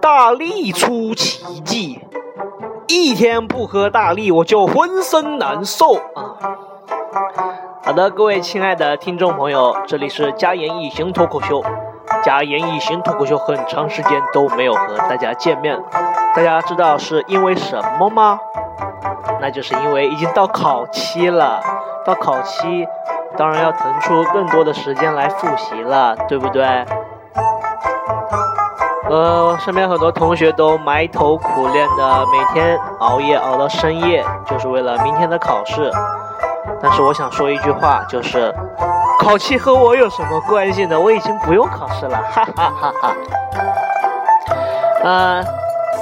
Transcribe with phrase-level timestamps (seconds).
[0.00, 2.00] 大力出奇迹，
[2.86, 6.38] 一天不喝大力我就浑身难受啊！
[7.82, 11.64] 好的，各位亲爱的听众朋友，这里是加言一行脱口秀。
[12.22, 15.76] 加言一行脱口秀很长时间都没有和大家见面，
[16.36, 18.38] 大家知道是因为什么吗？
[19.40, 21.60] 那就是因为已经到考期了，
[22.04, 22.86] 到考期，
[23.36, 26.84] 当然要腾出更多的时间来复习了，对不对？
[29.08, 35.92] 呃，身边很多同学都埋头苦练的，每天熬夜熬到深夜，就是为了明天的考试。
[36.82, 38.52] 但是我想说一句话，就是
[39.20, 40.98] 考期和我有什么关系呢？
[40.98, 43.12] 我已经不用考试了，哈哈哈哈。
[45.04, 45.44] 嗯，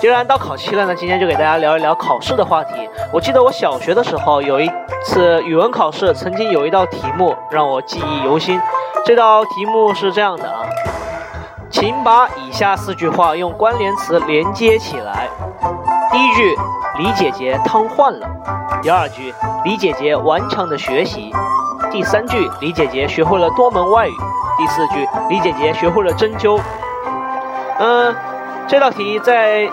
[0.00, 2.88] 既然到考期了呢，今天就给大家聊一聊考试的话题。
[3.12, 4.70] 我记得我小学的时候有一
[5.04, 8.60] 次语文考试，曾经有一道题目让我记忆犹新。
[9.06, 10.60] 这道题目是这样的啊。
[11.70, 15.28] 请把以下四句话用关联词连接起来。
[16.12, 16.54] 第一句，
[16.98, 18.26] 李姐姐瘫痪了；
[18.82, 19.34] 第二句，
[19.64, 21.32] 李姐姐顽强的学习；
[21.90, 24.12] 第三句，李姐姐学会了多门外语；
[24.58, 26.60] 第四句，李姐姐学会了针灸。
[27.78, 28.14] 嗯，
[28.68, 29.68] 这道题在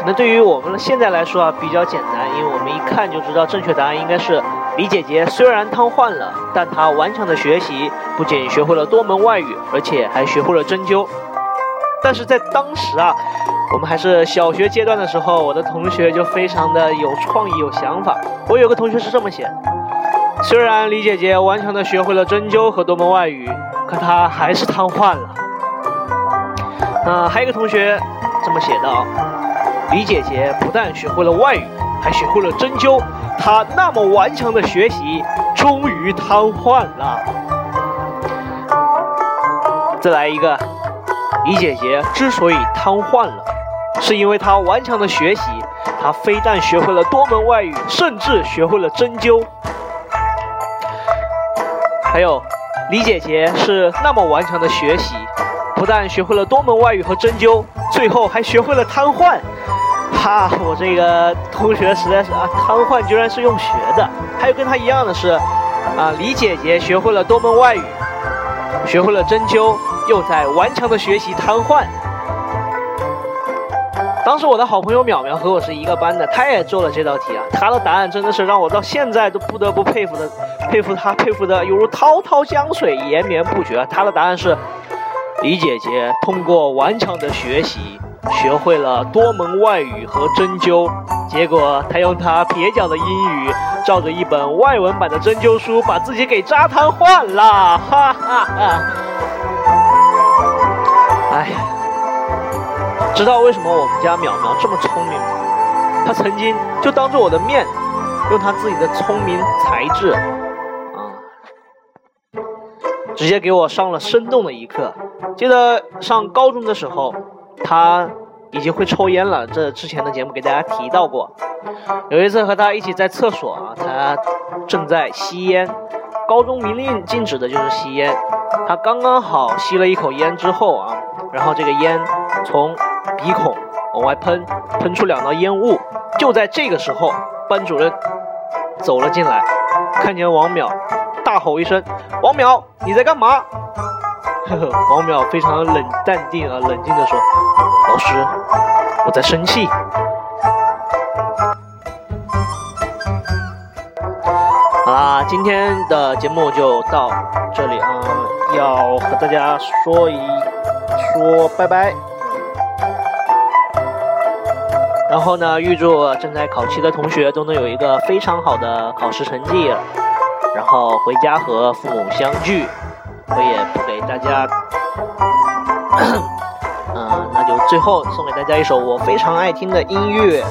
[0.00, 4.42] 可能对于我们现在来说啊比较简单，因为我们一看就知道正确答案应该是
[4.78, 11.06] 李姐姐虽然瘫痪了，但她顽强的学习，不仅学会了多门外语，而且还学会了针灸。
[12.02, 13.14] 但是在当时啊，
[13.74, 18.16] 我们还是小学阶段的时候，我的同学就非常的有创意、有想法。
[18.48, 19.46] 我有个同学是这么写：
[20.44, 23.46] 虽然李姐姐顽强的学会了针灸和多门外语，
[23.86, 25.28] 可她还是瘫痪了。
[27.04, 28.00] 嗯，还有一个同学
[28.42, 29.04] 这么写的啊：
[29.92, 31.66] 李姐姐不但学会了外语，
[32.00, 33.02] 还学会了针灸，
[33.38, 35.24] 她那么顽强的学习，
[35.56, 37.18] 终于瘫痪了。
[40.00, 40.58] 再来一个。
[41.46, 43.42] 李姐姐之所以瘫痪了，
[44.00, 45.42] 是因为她顽强的学习。
[46.00, 49.42] 她非但学会了多门外语，甚至学会了针灸。
[52.04, 52.42] 还有，
[52.90, 55.16] 李姐姐是那么顽强的学习，
[55.74, 59.38] 不但学会了多门外语和针灸，最后还学会了瘫痪。
[60.20, 64.08] 哈，我这个同学实在是啊，瘫痪居然是用学的。
[64.38, 65.30] 还有跟她一样的是，
[65.96, 67.82] 啊，李姐姐学会了多门外语，
[68.86, 69.76] 学会了针灸。
[70.08, 71.84] 又在顽强的学习瘫痪。
[74.24, 77.44] 当时我的好朋友淼淼和我是一个班的，他也做了这道题啊。
[77.52, 80.28] 他的答案真的是让我到现在都不得不佩服的，
[80.68, 83.86] 佩服他，佩服的犹如滔滔江水，延绵不绝。
[83.88, 84.56] 他的答案是：
[85.42, 88.00] 李姐姐通过顽强的学习，
[88.30, 90.90] 学会了多门外语和针灸。
[91.28, 93.54] 结果他用他蹩脚的英语，
[93.86, 97.78] 照着一本外文版的针灸书，把自己给扎瘫痪了。
[97.78, 98.82] 哈哈哈。
[101.32, 101.48] 哎，
[103.14, 105.26] 知道为什么我们家淼淼这么聪明吗？
[106.06, 107.64] 他曾经就当着我的面，
[108.30, 110.18] 用他自己的聪明才智，啊，
[113.14, 114.92] 直接给我上了生动的一课。
[115.36, 117.14] 记得上高中的时候，
[117.64, 118.08] 他
[118.50, 119.46] 已经会抽烟了。
[119.46, 121.30] 这之前的节目给大家提到过。
[122.08, 124.16] 有一次和他一起在厕所啊，他
[124.66, 125.68] 正在吸烟。
[126.28, 128.16] 高中明令禁止的就是吸烟。
[128.66, 130.96] 他刚刚好吸了一口烟之后啊。
[131.32, 132.00] 然后这个烟
[132.44, 132.74] 从
[133.16, 133.56] 鼻孔
[133.94, 134.44] 往外喷，
[134.80, 135.78] 喷出两道烟雾。
[136.18, 137.12] 就在这个时候，
[137.48, 137.92] 班主任
[138.78, 139.40] 走了进来，
[139.94, 140.68] 看见王淼，
[141.24, 141.80] 大吼一声
[142.20, 143.44] ：“王淼，你在干嘛？”
[144.50, 147.16] 呵呵，王淼非常冷淡定啊，冷静地说
[147.88, 148.26] ：“老师，
[149.06, 149.68] 我在生气。”
[154.84, 157.08] 好啦，今天的节目就到
[157.54, 158.00] 这里啊，
[158.56, 160.18] 要和大家说一。
[161.12, 161.92] 说拜拜，
[165.08, 169.66] 然后呢，预祝正在考期的同学都能有一个非常好的考试成绩，
[170.54, 172.66] 然后回家和父母相聚。
[173.30, 174.46] 我也不给大家，
[176.94, 180.44] 嗯， 那就最后送给大家一首我非常爱听的音乐。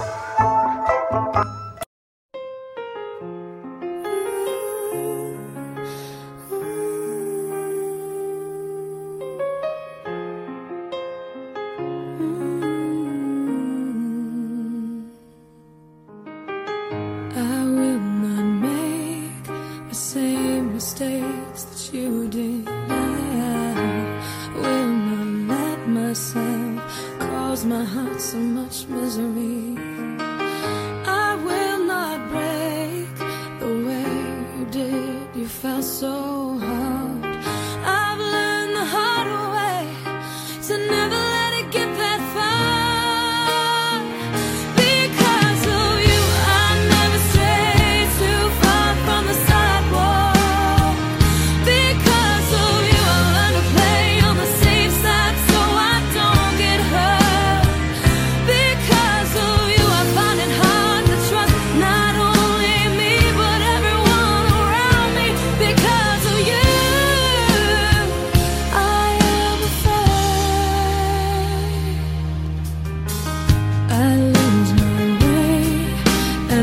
[27.69, 29.68] My heart so much misery.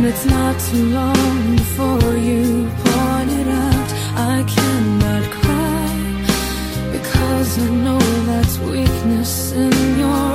[0.02, 3.90] Not too long before you point it out.
[4.34, 10.25] I cannot cry because I know that's weakness in your